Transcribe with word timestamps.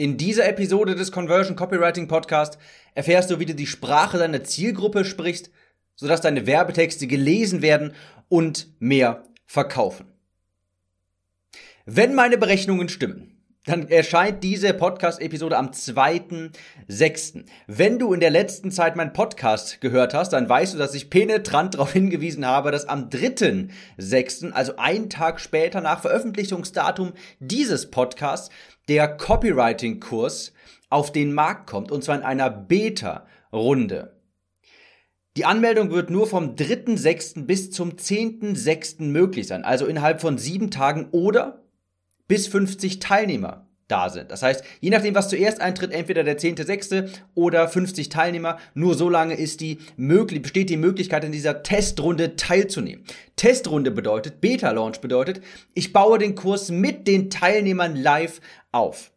In 0.00 0.16
dieser 0.16 0.48
Episode 0.48 0.94
des 0.94 1.12
Conversion 1.12 1.56
Copywriting 1.56 2.08
Podcast 2.08 2.56
erfährst 2.94 3.30
du, 3.30 3.38
wie 3.38 3.44
du 3.44 3.54
die 3.54 3.66
Sprache 3.66 4.16
deiner 4.16 4.42
Zielgruppe 4.42 5.04
sprichst, 5.04 5.50
sodass 5.94 6.22
deine 6.22 6.46
Werbetexte 6.46 7.06
gelesen 7.06 7.60
werden 7.60 7.92
und 8.30 8.68
mehr 8.78 9.24
verkaufen. 9.44 10.06
Wenn 11.84 12.14
meine 12.14 12.38
Berechnungen 12.38 12.88
stimmen, 12.88 13.29
dann 13.66 13.88
erscheint 13.88 14.42
diese 14.42 14.72
Podcast-Episode 14.72 15.58
am 15.58 15.68
2.6. 15.68 17.44
Wenn 17.66 17.98
du 17.98 18.14
in 18.14 18.20
der 18.20 18.30
letzten 18.30 18.70
Zeit 18.70 18.96
meinen 18.96 19.12
Podcast 19.12 19.82
gehört 19.82 20.14
hast, 20.14 20.32
dann 20.32 20.48
weißt 20.48 20.74
du, 20.74 20.78
dass 20.78 20.94
ich 20.94 21.10
penetrant 21.10 21.74
darauf 21.74 21.92
hingewiesen 21.92 22.46
habe, 22.46 22.70
dass 22.70 22.88
am 22.88 23.10
3.6., 23.10 24.52
also 24.52 24.76
einen 24.76 25.10
Tag 25.10 25.40
später 25.40 25.82
nach 25.82 26.00
Veröffentlichungsdatum 26.00 27.12
dieses 27.38 27.90
Podcasts, 27.90 28.48
der 28.88 29.08
Copywriting-Kurs 29.08 30.54
auf 30.88 31.12
den 31.12 31.34
Markt 31.34 31.68
kommt, 31.68 31.92
und 31.92 32.02
zwar 32.02 32.16
in 32.16 32.22
einer 32.22 32.48
Beta-Runde. 32.48 34.16
Die 35.36 35.44
Anmeldung 35.44 35.90
wird 35.90 36.10
nur 36.10 36.26
vom 36.26 36.56
3.6. 36.56 37.44
bis 37.44 37.70
zum 37.70 37.92
10.6. 37.92 39.02
möglich 39.02 39.46
sein, 39.46 39.64
also 39.64 39.84
innerhalb 39.84 40.20
von 40.20 40.38
sieben 40.38 40.70
Tagen 40.70 41.08
oder 41.12 41.62
bis 42.30 42.46
50 42.46 43.00
Teilnehmer 43.00 43.66
da 43.88 44.08
sind. 44.08 44.30
Das 44.30 44.42
heißt, 44.42 44.62
je 44.80 44.90
nachdem, 44.90 45.16
was 45.16 45.28
zuerst 45.28 45.60
eintritt, 45.60 45.90
entweder 45.90 46.22
der 46.22 46.38
10.6. 46.38 47.08
oder 47.34 47.66
50 47.66 48.08
Teilnehmer, 48.08 48.56
nur 48.72 48.94
so 48.94 49.08
lange 49.08 49.34
ist 49.34 49.60
die 49.60 49.78
möglich, 49.96 50.40
besteht 50.40 50.70
die 50.70 50.76
Möglichkeit, 50.76 51.24
in 51.24 51.32
dieser 51.32 51.64
Testrunde 51.64 52.36
teilzunehmen. 52.36 53.04
Testrunde 53.34 53.90
bedeutet, 53.90 54.40
Beta-Launch 54.40 55.00
bedeutet, 55.00 55.40
ich 55.74 55.92
baue 55.92 56.18
den 56.18 56.36
Kurs 56.36 56.70
mit 56.70 57.08
den 57.08 57.30
Teilnehmern 57.30 57.96
live 57.96 58.40
auf. 58.70 59.10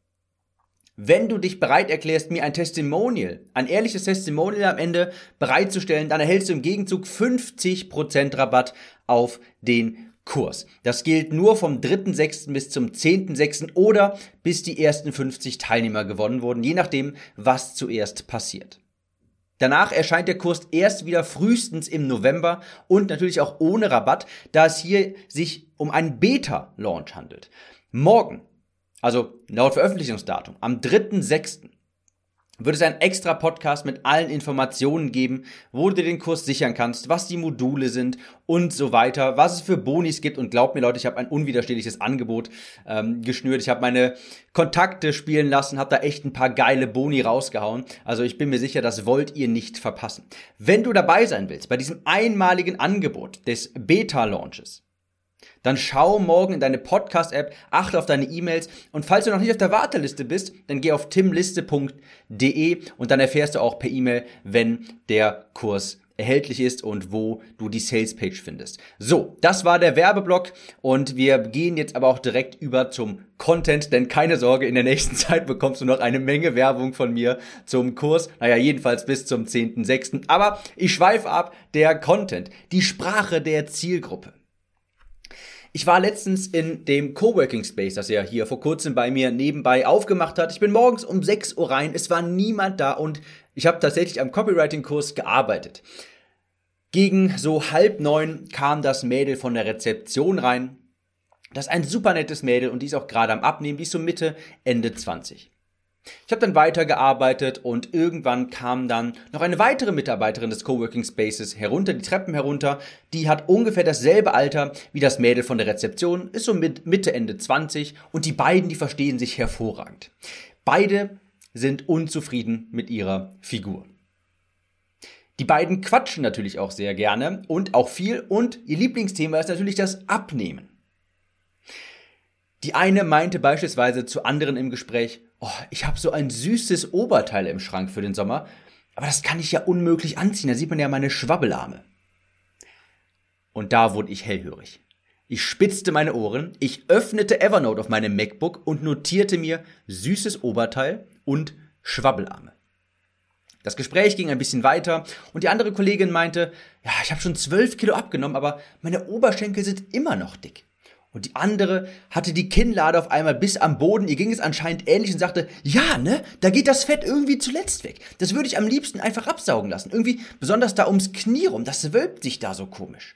Wenn 0.95 1.29
du 1.29 1.37
dich 1.37 1.59
bereit 1.59 1.91
erklärst, 1.91 2.31
mir 2.31 2.43
ein 2.43 2.55
Testimonial, 2.55 3.41
ein 3.53 3.67
ehrliches 3.67 4.05
Testimonial 4.05 4.71
am 4.71 4.79
Ende 4.79 5.11
bereitzustellen, 5.37 6.09
dann 6.09 6.19
erhältst 6.19 6.49
du 6.49 6.53
im 6.53 6.63
Gegenzug 6.63 7.05
50% 7.05 8.35
Rabatt 8.35 8.73
auf 9.05 9.39
den 9.61 10.12
Kurs. 10.25 10.65
Das 10.83 11.03
gilt 11.03 11.33
nur 11.33 11.55
vom 11.55 11.79
3.6. 11.81 12.51
bis 12.53 12.69
zum 12.69 12.87
10.6. 12.87 13.73
oder 13.75 14.17
bis 14.41 14.63
die 14.63 14.83
ersten 14.83 15.11
50 15.11 15.57
Teilnehmer 15.57 16.05
gewonnen 16.05 16.41
wurden, 16.41 16.63
je 16.63 16.73
nachdem, 16.73 17.15
was 17.35 17.75
zuerst 17.75 18.27
passiert. 18.27 18.79
Danach 19.59 19.91
erscheint 19.91 20.27
der 20.27 20.37
Kurs 20.37 20.67
erst 20.71 21.05
wieder 21.05 21.23
frühestens 21.23 21.87
im 21.87 22.07
November 22.07 22.61
und 22.87 23.09
natürlich 23.09 23.39
auch 23.39 23.59
ohne 23.59 23.91
Rabatt, 23.91 24.25
da 24.51 24.65
es 24.65 24.77
hier 24.77 25.13
sich 25.27 25.71
um 25.77 25.91
einen 25.91 26.19
Beta-Launch 26.19 27.15
handelt. 27.15 27.49
Morgen, 27.91 28.41
also 29.01 29.39
laut 29.49 29.73
Veröffentlichungsdatum, 29.73 30.55
am 30.59 30.79
3.6., 30.79 31.69
wird 32.65 32.75
es 32.75 32.81
einen 32.81 33.01
extra 33.01 33.33
Podcast 33.33 33.85
mit 33.85 34.05
allen 34.05 34.29
Informationen 34.29 35.11
geben, 35.11 35.45
wo 35.71 35.89
du 35.89 35.95
dir 35.95 36.03
den 36.03 36.19
Kurs 36.19 36.45
sichern 36.45 36.73
kannst, 36.73 37.09
was 37.09 37.27
die 37.27 37.37
Module 37.37 37.89
sind 37.89 38.17
und 38.45 38.73
so 38.73 38.91
weiter, 38.91 39.37
was 39.37 39.55
es 39.55 39.61
für 39.61 39.77
Bonis 39.77 40.21
gibt. 40.21 40.37
Und 40.37 40.51
glaubt 40.51 40.75
mir 40.75 40.81
Leute, 40.81 40.97
ich 40.97 41.05
habe 41.05 41.17
ein 41.17 41.27
unwiderstehliches 41.27 42.01
Angebot 42.01 42.49
ähm, 42.87 43.21
geschnürt. 43.21 43.61
Ich 43.61 43.69
habe 43.69 43.81
meine 43.81 44.15
Kontakte 44.53 45.13
spielen 45.13 45.49
lassen, 45.49 45.79
habe 45.79 45.95
da 45.95 46.01
echt 46.01 46.25
ein 46.25 46.33
paar 46.33 46.49
geile 46.49 46.87
Boni 46.87 47.21
rausgehauen. 47.21 47.85
Also 48.05 48.23
ich 48.23 48.37
bin 48.37 48.49
mir 48.49 48.59
sicher, 48.59 48.81
das 48.81 49.05
wollt 49.05 49.35
ihr 49.35 49.47
nicht 49.47 49.77
verpassen. 49.77 50.25
Wenn 50.57 50.83
du 50.83 50.93
dabei 50.93 51.25
sein 51.25 51.49
willst 51.49 51.69
bei 51.69 51.77
diesem 51.77 52.01
einmaligen 52.05 52.79
Angebot 52.79 53.47
des 53.47 53.71
Beta-Launches, 53.73 54.83
dann 55.61 55.77
schau 55.77 56.19
morgen 56.19 56.53
in 56.53 56.59
deine 56.59 56.77
Podcast-App, 56.77 57.53
achte 57.71 57.99
auf 57.99 58.05
deine 58.05 58.25
E-Mails 58.25 58.69
und 58.91 59.05
falls 59.05 59.25
du 59.25 59.31
noch 59.31 59.39
nicht 59.39 59.51
auf 59.51 59.57
der 59.57 59.71
Warteliste 59.71 60.25
bist, 60.25 60.53
dann 60.67 60.81
geh 60.81 60.91
auf 60.91 61.09
timliste.de 61.09 62.77
und 62.97 63.11
dann 63.11 63.19
erfährst 63.19 63.55
du 63.55 63.59
auch 63.59 63.79
per 63.79 63.89
E-Mail, 63.89 64.23
wenn 64.43 64.85
der 65.09 65.45
Kurs 65.53 65.99
erhältlich 66.17 66.59
ist 66.59 66.83
und 66.83 67.11
wo 67.11 67.41
du 67.57 67.69
die 67.69 67.79
Sales 67.79 68.15
Page 68.15 68.39
findest. 68.39 68.79
So, 68.99 69.37
das 69.41 69.65
war 69.65 69.79
der 69.79 69.95
Werbeblock 69.95 70.53
und 70.81 71.15
wir 71.15 71.39
gehen 71.39 71.77
jetzt 71.77 71.95
aber 71.95 72.07
auch 72.07 72.19
direkt 72.19 72.55
über 72.61 72.91
zum 72.91 73.19
Content, 73.37 73.91
denn 73.91 74.07
keine 74.07 74.37
Sorge, 74.37 74.67
in 74.67 74.75
der 74.75 74.83
nächsten 74.83 75.15
Zeit 75.17 75.47
bekommst 75.47 75.81
du 75.81 75.85
noch 75.85 75.99
eine 75.99 76.19
Menge 76.19 76.55
Werbung 76.55 76.93
von 76.93 77.13
mir 77.13 77.39
zum 77.65 77.95
Kurs. 77.95 78.29
Naja, 78.39 78.57
jedenfalls 78.57 79.05
bis 79.05 79.25
zum 79.25 79.45
10.6. 79.45 80.23
Aber 80.27 80.61
ich 80.75 80.93
schweife 80.93 81.29
ab, 81.29 81.55
der 81.73 81.95
Content, 81.95 82.49
die 82.71 82.81
Sprache 82.81 83.41
der 83.41 83.65
Zielgruppe. 83.65 84.33
Ich 85.75 85.87
war 85.87 85.99
letztens 85.99 86.45
in 86.45 86.85
dem 86.85 87.15
Coworking 87.15 87.63
Space, 87.63 87.95
das 87.95 88.07
er 88.07 88.21
hier 88.21 88.45
vor 88.45 88.59
kurzem 88.59 88.93
bei 88.93 89.09
mir 89.09 89.31
nebenbei 89.31 89.87
aufgemacht 89.87 90.37
hat. 90.37 90.51
Ich 90.51 90.59
bin 90.59 90.71
morgens 90.71 91.03
um 91.03 91.23
6 91.23 91.53
Uhr 91.53 91.71
rein, 91.71 91.93
es 91.95 92.11
war 92.11 92.21
niemand 92.21 92.79
da 92.79 92.91
und 92.91 93.21
ich 93.55 93.65
habe 93.65 93.79
tatsächlich 93.79 94.21
am 94.21 94.31
Copywriting-Kurs 94.31 95.15
gearbeitet. 95.15 95.81
Gegen 96.91 97.35
so 97.39 97.71
halb 97.71 97.99
neun 97.99 98.49
kam 98.49 98.83
das 98.83 99.01
Mädel 99.01 99.35
von 99.35 99.55
der 99.55 99.65
Rezeption 99.65 100.37
rein. 100.37 100.77
Das 101.55 101.65
ist 101.65 101.71
ein 101.71 101.83
super 101.83 102.13
nettes 102.13 102.43
Mädel 102.43 102.69
und 102.69 102.83
die 102.83 102.85
ist 102.85 102.93
auch 102.93 103.07
gerade 103.07 103.33
am 103.33 103.39
Abnehmen, 103.39 103.79
die 103.79 103.83
ist 103.83 103.91
so 103.91 103.97
Mitte, 103.97 104.35
Ende 104.63 104.93
20. 104.93 105.52
Ich 106.25 106.31
habe 106.31 106.41
dann 106.41 106.55
weitergearbeitet 106.55 107.59
und 107.63 107.93
irgendwann 107.93 108.49
kam 108.49 108.87
dann 108.87 109.13
noch 109.31 109.41
eine 109.41 109.57
weitere 109.57 109.93
Mitarbeiterin 109.93 110.49
des 110.49 110.65
Coworking 110.65 111.03
Spaces 111.03 111.57
herunter, 111.57 111.93
die 111.93 112.01
Treppen 112.01 112.33
herunter. 112.33 112.79
Die 113.13 113.29
hat 113.29 113.47
ungefähr 113.47 113.85
dasselbe 113.85 114.33
Alter 114.33 114.73
wie 114.91 114.99
das 114.99 115.19
Mädel 115.19 115.43
von 115.43 115.57
der 115.57 115.67
Rezeption, 115.67 116.29
ist 116.31 116.45
so 116.45 116.53
mit 116.53 116.85
Mitte, 116.85 117.13
Ende 117.13 117.37
20 117.37 117.95
und 118.11 118.25
die 118.25 118.33
beiden, 118.33 118.67
die 118.67 118.75
verstehen 118.75 119.17
sich 119.17 119.37
hervorragend. 119.37 120.11
Beide 120.65 121.19
sind 121.53 121.87
unzufrieden 121.87 122.67
mit 122.71 122.89
ihrer 122.89 123.35
Figur. 123.41 123.85
Die 125.39 125.45
beiden 125.45 125.81
quatschen 125.81 126.21
natürlich 126.21 126.59
auch 126.59 126.71
sehr 126.71 126.93
gerne 126.95 127.43
und 127.47 127.73
auch 127.73 127.89
viel 127.89 128.19
und 128.27 128.59
ihr 128.65 128.77
Lieblingsthema 128.77 129.39
ist 129.39 129.49
natürlich 129.49 129.75
das 129.75 130.07
Abnehmen. 130.09 130.69
Die 132.63 132.75
eine 132.75 133.03
meinte 133.03 133.39
beispielsweise 133.39 134.05
zu 134.05 134.23
anderen 134.23 134.55
im 134.55 134.69
Gespräch, 134.69 135.21
oh, 135.43 135.51
ich 135.71 135.85
habe 135.85 135.99
so 135.99 136.11
ein 136.11 136.29
süßes 136.29 136.93
Oberteil 136.93 137.47
im 137.47 137.59
Schrank 137.59 137.91
für 137.91 138.01
den 138.01 138.13
Sommer, 138.13 138.47
aber 138.95 139.07
das 139.07 139.23
kann 139.23 139.41
ich 139.41 139.51
ja 139.51 139.61
unmöglich 139.61 140.17
anziehen, 140.17 140.47
da 140.47 140.55
sieht 140.55 140.69
man 140.69 140.79
ja 140.79 140.87
meine 140.87 141.09
Schwabbelarme. 141.09 141.83
Und 143.51 143.73
da 143.73 143.93
wurde 143.93 144.11
ich 144.11 144.25
hellhörig. 144.25 144.79
Ich 145.27 145.43
spitzte 145.43 145.91
meine 145.91 146.13
Ohren, 146.13 146.53
ich 146.59 146.89
öffnete 146.89 147.41
Evernote 147.41 147.81
auf 147.81 147.89
meinem 147.89 148.15
MacBook 148.15 148.65
und 148.65 148.83
notierte 148.83 149.37
mir 149.37 149.65
süßes 149.87 150.43
Oberteil 150.43 151.07
und 151.25 151.53
Schwabbelarme. 151.81 152.53
Das 153.63 153.75
Gespräch 153.75 154.15
ging 154.15 154.29
ein 154.29 154.37
bisschen 154.37 154.63
weiter 154.63 155.03
und 155.33 155.43
die 155.43 155.49
andere 155.49 155.73
Kollegin 155.73 156.11
meinte, 156.11 156.53
ja, 156.85 156.91
ich 157.03 157.11
habe 157.11 157.21
schon 157.21 157.35
zwölf 157.35 157.75
Kilo 157.75 157.95
abgenommen, 157.95 158.37
aber 158.37 158.61
meine 158.81 159.07
Oberschenkel 159.07 159.65
sind 159.65 159.93
immer 159.93 160.15
noch 160.15 160.37
dick. 160.37 160.65
Und 161.13 161.25
die 161.25 161.35
andere 161.35 161.87
hatte 162.09 162.33
die 162.33 162.49
Kinnlade 162.49 162.97
auf 162.97 163.11
einmal 163.11 163.35
bis 163.35 163.57
am 163.57 163.77
Boden. 163.77 164.07
Ihr 164.07 164.15
ging 164.15 164.33
es 164.33 164.39
anscheinend 164.39 164.89
ähnlich 164.89 165.13
und 165.13 165.19
sagte, 165.19 165.47
ja, 165.63 165.99
ne, 165.99 166.23
da 166.41 166.49
geht 166.49 166.67
das 166.67 166.83
Fett 166.83 167.03
irgendwie 167.03 167.37
zuletzt 167.37 167.83
weg. 167.83 167.99
Das 168.17 168.33
würde 168.33 168.47
ich 168.47 168.57
am 168.57 168.67
liebsten 168.67 168.99
einfach 168.99 169.27
absaugen 169.27 169.69
lassen. 169.69 169.91
Irgendwie 169.91 170.21
besonders 170.39 170.73
da 170.73 170.87
ums 170.87 171.13
Knie 171.13 171.45
rum. 171.45 171.65
Das 171.65 171.93
wölbt 171.93 172.23
sich 172.23 172.39
da 172.39 172.55
so 172.55 172.65
komisch. 172.65 173.15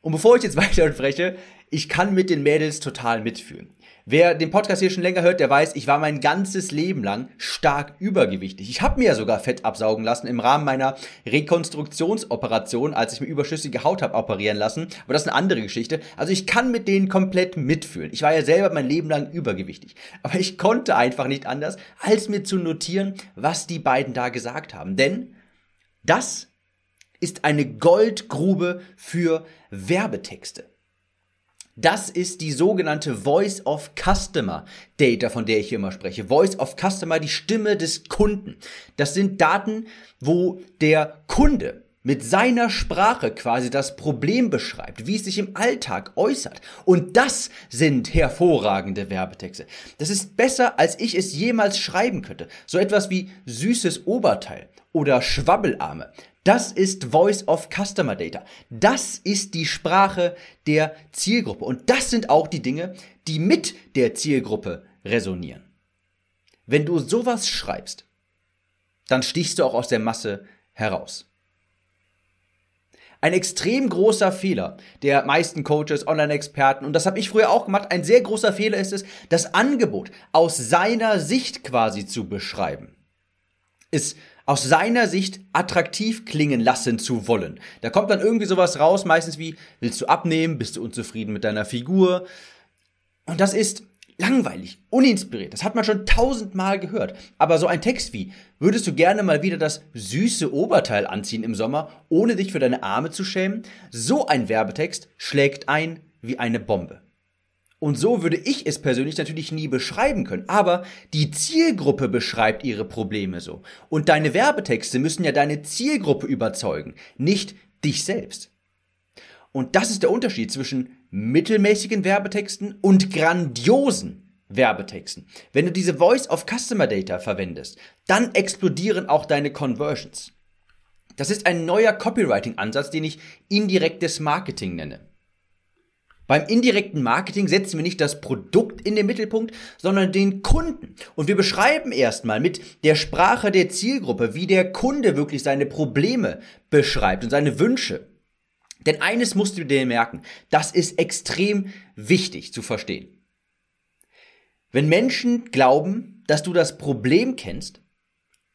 Und 0.00 0.12
bevor 0.12 0.36
ich 0.36 0.42
jetzt 0.42 0.56
weiter 0.56 0.90
spreche, 0.90 1.36
ich 1.68 1.90
kann 1.90 2.14
mit 2.14 2.30
den 2.30 2.42
Mädels 2.42 2.80
total 2.80 3.20
mitfühlen. 3.20 3.75
Wer 4.08 4.36
den 4.36 4.52
Podcast 4.52 4.80
hier 4.80 4.90
schon 4.90 5.02
länger 5.02 5.22
hört, 5.22 5.40
der 5.40 5.50
weiß, 5.50 5.74
ich 5.74 5.88
war 5.88 5.98
mein 5.98 6.20
ganzes 6.20 6.70
Leben 6.70 7.02
lang 7.02 7.28
stark 7.38 7.94
übergewichtig. 7.98 8.70
Ich 8.70 8.80
habe 8.80 9.00
mir 9.00 9.06
ja 9.06 9.14
sogar 9.16 9.40
Fett 9.40 9.64
absaugen 9.64 10.04
lassen 10.04 10.28
im 10.28 10.38
Rahmen 10.38 10.64
meiner 10.64 10.94
Rekonstruktionsoperation, 11.26 12.94
als 12.94 13.14
ich 13.14 13.20
mir 13.20 13.26
überschüssige 13.26 13.82
Haut 13.82 14.02
habe 14.02 14.14
operieren 14.14 14.58
lassen. 14.58 14.86
Aber 15.02 15.14
das 15.14 15.22
ist 15.22 15.28
eine 15.28 15.36
andere 15.36 15.60
Geschichte. 15.60 15.98
Also 16.16 16.32
ich 16.32 16.46
kann 16.46 16.70
mit 16.70 16.86
denen 16.86 17.08
komplett 17.08 17.56
mitfühlen. 17.56 18.12
Ich 18.12 18.22
war 18.22 18.32
ja 18.32 18.44
selber 18.44 18.72
mein 18.72 18.88
Leben 18.88 19.10
lang 19.10 19.32
übergewichtig. 19.32 19.96
Aber 20.22 20.38
ich 20.38 20.56
konnte 20.56 20.94
einfach 20.94 21.26
nicht 21.26 21.46
anders, 21.48 21.76
als 21.98 22.28
mir 22.28 22.44
zu 22.44 22.58
notieren, 22.58 23.14
was 23.34 23.66
die 23.66 23.80
beiden 23.80 24.14
da 24.14 24.28
gesagt 24.28 24.72
haben. 24.72 24.94
Denn 24.94 25.34
das 26.04 26.52
ist 27.18 27.44
eine 27.44 27.66
Goldgrube 27.66 28.82
für 28.94 29.44
Werbetexte. 29.70 30.75
Das 31.78 32.08
ist 32.08 32.40
die 32.40 32.52
sogenannte 32.52 33.14
Voice 33.14 33.66
of 33.66 33.90
Customer 34.02 34.64
Data, 34.96 35.28
von 35.28 35.44
der 35.44 35.58
ich 35.58 35.68
hier 35.68 35.76
immer 35.76 35.92
spreche. 35.92 36.24
Voice 36.24 36.58
of 36.58 36.74
Customer, 36.76 37.18
die 37.18 37.28
Stimme 37.28 37.76
des 37.76 38.08
Kunden. 38.08 38.56
Das 38.96 39.12
sind 39.12 39.42
Daten, 39.42 39.86
wo 40.18 40.62
der 40.80 41.20
Kunde 41.26 41.82
mit 42.02 42.24
seiner 42.24 42.70
Sprache 42.70 43.30
quasi 43.30 43.68
das 43.68 43.96
Problem 43.96 44.48
beschreibt, 44.48 45.06
wie 45.06 45.16
es 45.16 45.24
sich 45.24 45.36
im 45.36 45.50
Alltag 45.54 46.12
äußert. 46.16 46.62
Und 46.86 47.18
das 47.18 47.50
sind 47.68 48.14
hervorragende 48.14 49.10
Werbetexte. 49.10 49.66
Das 49.98 50.08
ist 50.08 50.34
besser, 50.34 50.78
als 50.78 50.98
ich 50.98 51.14
es 51.14 51.34
jemals 51.34 51.78
schreiben 51.78 52.22
könnte. 52.22 52.48
So 52.64 52.78
etwas 52.78 53.10
wie 53.10 53.28
süßes 53.44 54.06
Oberteil 54.06 54.70
oder 54.92 55.20
Schwabbelarme. 55.20 56.10
Das 56.46 56.70
ist 56.70 57.06
Voice 57.06 57.48
of 57.48 57.70
Customer 57.74 58.14
Data. 58.14 58.44
Das 58.70 59.18
ist 59.18 59.54
die 59.54 59.66
Sprache 59.66 60.36
der 60.68 60.94
Zielgruppe. 61.10 61.64
Und 61.64 61.90
das 61.90 62.08
sind 62.08 62.30
auch 62.30 62.46
die 62.46 62.62
Dinge, 62.62 62.94
die 63.26 63.40
mit 63.40 63.74
der 63.96 64.14
Zielgruppe 64.14 64.86
resonieren. 65.04 65.64
Wenn 66.64 66.86
du 66.86 67.00
sowas 67.00 67.48
schreibst, 67.48 68.06
dann 69.08 69.24
stichst 69.24 69.58
du 69.58 69.64
auch 69.64 69.74
aus 69.74 69.88
der 69.88 69.98
Masse 69.98 70.44
heraus. 70.72 71.28
Ein 73.20 73.32
extrem 73.32 73.88
großer 73.88 74.30
Fehler 74.30 74.76
der 75.02 75.24
meisten 75.24 75.64
Coaches, 75.64 76.06
Online-Experten, 76.06 76.84
und 76.84 76.92
das 76.92 77.06
habe 77.06 77.18
ich 77.18 77.30
früher 77.30 77.50
auch 77.50 77.64
gemacht, 77.64 77.90
ein 77.90 78.04
sehr 78.04 78.20
großer 78.20 78.52
Fehler 78.52 78.78
ist 78.78 78.92
es, 78.92 79.04
das 79.30 79.52
Angebot 79.52 80.12
aus 80.30 80.56
seiner 80.58 81.18
Sicht 81.18 81.64
quasi 81.64 82.06
zu 82.06 82.28
beschreiben. 82.28 82.94
Ist 83.90 84.16
aus 84.46 84.62
seiner 84.62 85.08
Sicht 85.08 85.40
attraktiv 85.52 86.24
klingen 86.24 86.60
lassen 86.60 86.98
zu 86.98 87.28
wollen. 87.28 87.60
Da 87.82 87.90
kommt 87.90 88.10
dann 88.10 88.20
irgendwie 88.20 88.46
sowas 88.46 88.78
raus, 88.78 89.04
meistens 89.04 89.38
wie, 89.38 89.56
willst 89.80 90.00
du 90.00 90.06
abnehmen, 90.06 90.56
bist 90.56 90.76
du 90.76 90.84
unzufrieden 90.84 91.32
mit 91.32 91.44
deiner 91.44 91.64
Figur? 91.64 92.26
Und 93.26 93.40
das 93.40 93.54
ist 93.54 93.82
langweilig, 94.18 94.78
uninspiriert. 94.88 95.52
Das 95.52 95.64
hat 95.64 95.74
man 95.74 95.84
schon 95.84 96.06
tausendmal 96.06 96.78
gehört. 96.78 97.14
Aber 97.38 97.58
so 97.58 97.66
ein 97.66 97.82
Text 97.82 98.12
wie, 98.12 98.32
würdest 98.58 98.86
du 98.86 98.94
gerne 98.94 99.22
mal 99.22 99.42
wieder 99.42 99.58
das 99.58 99.82
süße 99.94 100.52
Oberteil 100.54 101.06
anziehen 101.06 101.44
im 101.44 101.54
Sommer, 101.54 101.90
ohne 102.08 102.36
dich 102.36 102.52
für 102.52 102.60
deine 102.60 102.82
Arme 102.82 103.10
zu 103.10 103.24
schämen? 103.24 103.64
So 103.90 104.26
ein 104.26 104.48
Werbetext 104.48 105.08
schlägt 105.16 105.68
ein 105.68 106.00
wie 106.22 106.38
eine 106.38 106.60
Bombe. 106.60 107.02
Und 107.78 107.98
so 107.98 108.22
würde 108.22 108.36
ich 108.36 108.66
es 108.66 108.80
persönlich 108.80 109.18
natürlich 109.18 109.52
nie 109.52 109.68
beschreiben 109.68 110.24
können. 110.24 110.48
Aber 110.48 110.84
die 111.12 111.30
Zielgruppe 111.30 112.08
beschreibt 112.08 112.64
ihre 112.64 112.86
Probleme 112.86 113.40
so. 113.40 113.62
Und 113.88 114.08
deine 114.08 114.32
Werbetexte 114.32 114.98
müssen 114.98 115.24
ja 115.24 115.32
deine 115.32 115.62
Zielgruppe 115.62 116.26
überzeugen, 116.26 116.94
nicht 117.18 117.54
dich 117.84 118.04
selbst. 118.04 118.50
Und 119.52 119.76
das 119.76 119.90
ist 119.90 120.02
der 120.02 120.10
Unterschied 120.10 120.50
zwischen 120.52 120.96
mittelmäßigen 121.10 122.04
Werbetexten 122.04 122.78
und 122.80 123.12
grandiosen 123.12 124.42
Werbetexten. 124.48 125.26
Wenn 125.52 125.66
du 125.66 125.72
diese 125.72 125.94
Voice 125.94 126.28
of 126.28 126.46
Customer 126.46 126.86
Data 126.86 127.18
verwendest, 127.18 127.78
dann 128.06 128.34
explodieren 128.34 129.08
auch 129.08 129.26
deine 129.26 129.52
Conversions. 129.52 130.32
Das 131.16 131.30
ist 131.30 131.46
ein 131.46 131.64
neuer 131.64 131.92
Copywriting-Ansatz, 131.92 132.90
den 132.90 133.04
ich 133.04 133.18
indirektes 133.48 134.20
Marketing 134.20 134.76
nenne. 134.76 135.08
Beim 136.26 136.46
indirekten 136.46 137.02
Marketing 137.02 137.46
setzen 137.46 137.78
wir 137.78 137.82
nicht 137.82 138.00
das 138.00 138.20
Produkt 138.20 138.80
in 138.80 138.96
den 138.96 139.06
Mittelpunkt, 139.06 139.54
sondern 139.78 140.12
den 140.12 140.42
Kunden. 140.42 140.96
Und 141.14 141.28
wir 141.28 141.36
beschreiben 141.36 141.92
erstmal 141.92 142.40
mit 142.40 142.84
der 142.84 142.96
Sprache 142.96 143.50
der 143.52 143.68
Zielgruppe, 143.68 144.34
wie 144.34 144.46
der 144.46 144.72
Kunde 144.72 145.16
wirklich 145.16 145.42
seine 145.42 145.66
Probleme 145.66 146.40
beschreibt 146.68 147.24
und 147.24 147.30
seine 147.30 147.58
Wünsche. 147.58 148.08
Denn 148.86 149.00
eines 149.00 149.34
musst 149.34 149.58
du 149.58 149.64
dir 149.64 149.86
merken, 149.86 150.22
das 150.50 150.72
ist 150.72 150.98
extrem 150.98 151.72
wichtig 151.94 152.52
zu 152.52 152.62
verstehen. 152.62 153.16
Wenn 154.72 154.88
Menschen 154.88 155.50
glauben, 155.50 156.24
dass 156.26 156.42
du 156.42 156.52
das 156.52 156.76
Problem 156.76 157.36
kennst, 157.36 157.80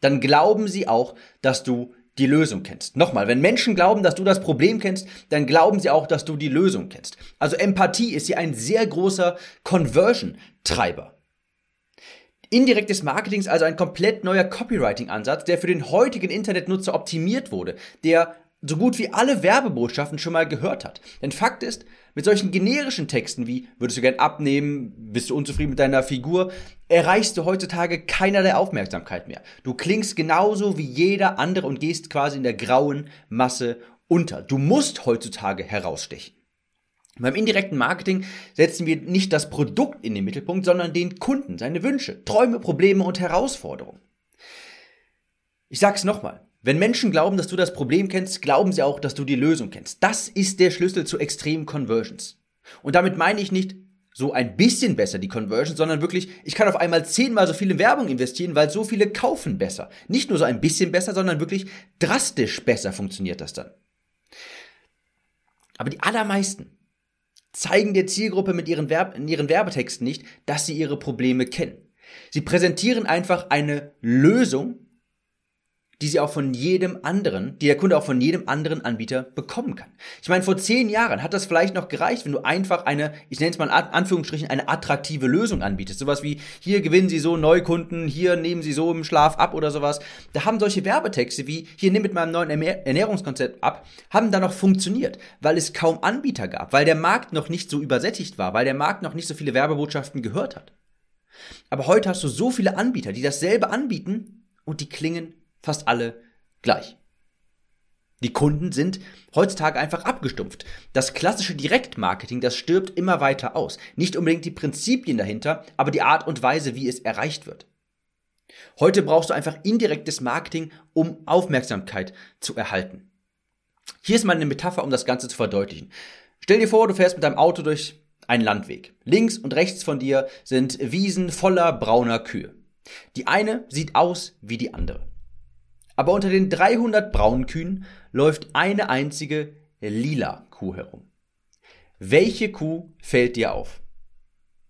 dann 0.02 0.20
glauben 0.20 0.68
sie 0.68 0.88
auch, 0.88 1.16
dass 1.42 1.64
du 1.64 1.94
die 2.22 2.28
Lösung 2.28 2.62
kennst. 2.62 2.96
Nochmal, 2.96 3.28
wenn 3.28 3.42
Menschen 3.42 3.74
glauben, 3.74 4.04
dass 4.04 4.14
du 4.14 4.24
das 4.24 4.42
Problem 4.42 4.80
kennst, 4.80 5.08
dann 5.30 5.48
glauben 5.48 5.80
sie 5.80 5.90
auch, 5.90 6.06
dass 6.06 6.24
du 6.24 6.38
die 6.38 6.50
Lösung 6.50 6.88
kennst. 6.88 7.18
Also 7.40 7.56
Empathie 7.56 8.14
ist 8.14 8.28
hier 8.28 8.38
ein 8.38 8.54
sehr 8.54 8.86
großer 8.86 9.38
Conversion-Treiber. 9.64 11.18
Indirektes 12.52 13.02
Marketing 13.02 13.40
ist 13.40 13.48
also 13.48 13.66
ein 13.66 13.76
komplett 13.76 14.24
neuer 14.24 14.44
Copywriting-Ansatz, 14.44 15.46
der 15.46 15.58
für 15.58 15.68
den 15.68 15.90
heutigen 15.90 16.30
Internetnutzer 16.30 16.94
optimiert 16.94 17.52
wurde, 17.52 17.76
der 18.04 18.36
so 18.62 18.78
gut 18.78 19.00
wie 19.00 19.12
alle 19.12 19.42
Werbebotschaften 19.42 20.20
schon 20.20 20.34
mal 20.34 20.48
gehört 20.48 20.86
hat. 20.86 21.02
Denn 21.24 21.32
Fakt 21.32 21.64
ist, 21.64 21.86
mit 22.16 22.26
solchen 22.26 22.52
generischen 22.52 23.08
Texten 23.08 23.48
wie 23.48 23.68
würdest 23.78 23.98
du 23.98 24.02
gern 24.02 24.20
abnehmen, 24.20 24.94
bist 24.98 25.30
du 25.30 25.36
unzufrieden 25.36 25.72
mit 25.72 25.80
deiner 25.80 26.04
Figur, 26.04 26.52
erreichst 26.88 27.38
du 27.38 27.46
heutzutage 27.46 28.06
keinerlei 28.06 28.56
Aufmerksamkeit 28.56 29.28
mehr. 29.28 29.42
Du 29.64 29.74
klingst 29.74 30.16
genauso 30.16 30.78
wie 30.78 30.86
jeder 30.86 31.40
andere 31.40 31.68
und 31.68 31.80
gehst 31.80 32.10
quasi 32.10 32.38
in 32.38 32.44
der 32.44 32.54
grauen 32.54 33.10
Masse 33.30 33.78
unter. 34.08 34.42
Du 34.42 34.58
musst 34.58 35.06
heutzutage 35.06 35.64
herausstechen. 35.64 36.34
Beim 37.20 37.36
indirekten 37.36 37.78
Marketing 37.78 38.26
setzen 38.54 38.86
wir 38.86 38.96
nicht 38.98 39.32
das 39.32 39.50
Produkt 39.50 40.04
in 40.04 40.16
den 40.16 40.26
Mittelpunkt, 40.26 40.66
sondern 40.66 40.94
den 40.94 41.20
Kunden, 41.20 41.58
seine 41.58 41.84
Wünsche, 41.84 42.24
Träume, 42.26 42.60
Probleme 42.60 43.04
und 43.04 43.20
Herausforderungen. 43.20 44.00
Ich 45.70 45.80
sag's 45.80 46.04
nochmal. 46.04 46.46
Wenn 46.62 46.78
Menschen 46.78 47.12
glauben, 47.12 47.38
dass 47.38 47.48
du 47.48 47.56
das 47.56 47.74
Problem 47.74 48.08
kennst, 48.08 48.42
glauben 48.42 48.72
sie 48.72 48.84
auch, 48.84 49.00
dass 49.00 49.16
du 49.16 49.26
die 49.26 49.36
Lösung 49.36 49.72
kennst. 49.72 50.04
Das 50.04 50.28
ist 50.28 50.60
der 50.60 50.70
Schlüssel 50.70 51.06
zu 51.06 51.18
extremen 51.18 51.66
Conversions. 51.66 52.38
Und 52.84 52.96
damit 52.96 53.18
meine 53.18 53.42
ich 53.42 53.52
nicht 53.52 53.76
so 54.14 54.34
ein 54.34 54.58
bisschen 54.58 54.96
besser 54.96 55.18
die 55.20 55.28
Conversions, 55.28 55.78
sondern 55.78 56.02
wirklich, 56.02 56.30
ich 56.44 56.54
kann 56.54 56.68
auf 56.68 56.76
einmal 56.76 57.06
zehnmal 57.06 57.48
so 57.48 57.54
viele 57.54 57.80
Werbung 57.80 58.10
investieren, 58.10 58.56
weil 58.56 58.70
so 58.70 58.84
viele 58.84 59.10
kaufen 59.10 59.58
besser. 59.58 59.90
Nicht 60.08 60.30
nur 60.30 60.38
so 60.38 60.46
ein 60.46 60.62
bisschen 60.62 60.92
besser, 60.92 61.14
sondern 61.14 61.40
wirklich 61.40 61.68
drastisch 62.00 62.64
besser 62.64 62.94
funktioniert 62.94 63.42
das 63.42 63.54
dann. 63.54 63.72
Aber 65.78 65.90
die 65.90 66.02
allermeisten 66.02 66.78
zeigen 67.54 67.94
der 67.94 68.06
Zielgruppe 68.06 68.54
mit 68.54 68.68
ihren, 68.68 68.90
Werb 68.90 69.18
in 69.18 69.28
ihren 69.28 69.50
Werbetexten 69.50 70.06
nicht, 70.06 70.26
dass 70.46 70.66
sie 70.66 70.78
ihre 70.78 71.00
Probleme 71.00 71.46
kennen. 71.46 71.78
Sie 72.30 72.42
präsentieren 72.42 73.06
einfach 73.06 73.50
eine 73.50 73.94
Lösung, 74.02 74.91
die 76.02 76.08
sie 76.08 76.20
auch 76.20 76.32
von 76.32 76.54
jedem 76.54 77.00
anderen, 77.04 77.58
die 77.60 77.68
der 77.68 77.78
Kunde 77.78 77.98
auch 77.98 78.04
von 78.04 78.20
jedem 78.20 78.48
anderen 78.48 78.84
Anbieter 78.84 79.24
bekommen 79.24 79.76
kann. 79.76 79.90
Ich 80.22 80.30
meine, 80.30 80.44
vor 80.44 80.58
zehn 80.58 80.90
Jahren 80.90 81.22
hat 81.22 81.34
das 81.34 81.46
vielleicht 81.46 81.76
noch 81.76 81.88
gereicht, 81.88 82.26
wenn 82.26 82.32
du 82.32 82.40
einfach 82.40 82.86
eine, 82.86 83.14
ich 83.30 83.40
nenne 83.40 83.52
es 83.52 83.60
mal 83.60 83.66
in 83.66 83.72
Anführungsstrichen, 83.72 84.50
eine 84.50 84.68
attraktive 84.68 85.28
Lösung 85.28 85.62
anbietest. 85.62 86.00
Sowas 86.00 86.24
wie, 86.24 86.42
hier 86.60 86.82
gewinnen 86.82 87.10
sie 87.10 87.20
so 87.20 87.38
Neukunden, 87.38 88.08
hier 88.08 88.36
nehmen 88.36 88.64
sie 88.64 88.74
so 88.74 88.92
im 88.92 89.04
Schlaf 89.04 89.38
ab 89.38 89.54
oder 89.54 89.70
sowas. 89.70 90.00
Da 90.34 90.46
haben 90.46 90.60
solche 90.60 90.86
Werbetexte 90.86 91.46
wie, 91.46 91.68
hier 91.76 91.92
nimm 91.92 92.02
mit 92.02 92.14
meinem 92.14 92.32
neuen 92.32 92.50
Ernährungskonzept 92.50 93.64
ab, 93.64 93.86
haben 94.10 94.32
da 94.32 94.40
noch 94.40 94.54
funktioniert, 94.54 95.20
weil 95.40 95.58
es 95.58 95.74
kaum 95.74 96.00
Anbieter 96.04 96.48
gab, 96.48 96.74
weil 96.74 96.86
der 96.86 96.96
Markt 96.96 97.32
noch 97.32 97.48
nicht 97.48 97.70
so 97.70 97.80
übersättigt 97.80 98.38
war, 98.38 98.54
weil 98.54 98.66
der 98.66 98.74
Markt 98.74 99.04
noch 99.04 99.14
nicht 99.14 99.28
so 99.28 99.36
viele 99.36 99.54
Werbebotschaften 99.54 100.22
gehört 100.22 100.56
hat. 100.56 100.74
Aber 101.70 101.88
heute 101.88 102.10
hast 102.10 102.24
du 102.24 102.28
so 102.28 102.52
viele 102.52 102.78
Anbieter, 102.78 103.14
die 103.14 103.22
dasselbe 103.22 103.70
anbieten 103.70 104.48
und 104.66 104.82
die 104.82 104.90
klingen 104.90 105.34
fast 105.62 105.88
alle 105.88 106.22
gleich. 106.62 106.98
Die 108.24 108.34
Kunden 108.34 108.72
sind 108.72 109.00
heutzutage 109.34 109.80
einfach 109.80 110.06
abgestumpft. 110.06 110.66
Das 110.94 111.14
klassische 111.14 111.56
Direktmarketing, 111.56 112.40
das 112.40 112.56
stirbt 112.56 112.92
immer 112.92 113.20
weiter 113.20 113.56
aus. 113.56 113.80
Nicht 113.96 114.16
unbedingt 114.16 114.46
die 114.46 114.52
Prinzipien 114.52 115.18
dahinter, 115.18 115.66
aber 115.76 115.92
die 115.92 116.04
Art 116.04 116.28
und 116.28 116.44
Weise, 116.44 116.76
wie 116.76 116.88
es 116.88 117.00
erreicht 117.00 117.48
wird. 117.48 117.66
Heute 118.80 119.02
brauchst 119.02 119.30
du 119.30 119.34
einfach 119.34 119.58
indirektes 119.64 120.22
Marketing, 120.22 120.72
um 120.94 121.18
Aufmerksamkeit 121.26 122.14
zu 122.40 122.56
erhalten. 122.56 123.10
Hier 124.02 124.16
ist 124.16 124.24
mal 124.24 124.36
eine 124.36 124.46
Metapher, 124.46 124.84
um 124.84 124.92
das 124.92 125.06
Ganze 125.06 125.28
zu 125.28 125.36
verdeutlichen. 125.36 125.92
Stell 126.40 126.60
dir 126.60 126.68
vor, 126.68 126.88
du 126.88 126.94
fährst 126.94 127.16
mit 127.16 127.24
deinem 127.24 127.38
Auto 127.38 127.62
durch 127.62 128.00
einen 128.28 128.44
Landweg. 128.44 128.94
Links 129.04 129.38
und 129.38 129.54
rechts 129.56 129.84
von 129.84 130.00
dir 130.00 130.28
sind 130.44 130.78
Wiesen 130.80 131.32
voller 131.32 131.74
brauner 131.74 132.20
Kühe. 132.20 132.54
Die 133.16 133.28
eine 133.28 133.66
sieht 133.70 133.96
aus 133.96 134.38
wie 134.42 134.58
die 134.58 134.74
andere. 134.74 135.11
Aber 136.02 136.14
unter 136.14 136.32
den 136.32 136.50
300 136.50 137.12
braunen 137.12 137.46
Kühen 137.46 137.86
läuft 138.12 138.56
eine 138.56 138.90
einzige 138.90 139.54
lila 139.82 140.48
Kuh 140.50 140.76
herum. 140.76 141.12
Welche 142.00 142.52
Kuh 142.52 142.92
fällt 143.00 143.36
dir 143.36 143.54
auf? 143.54 143.84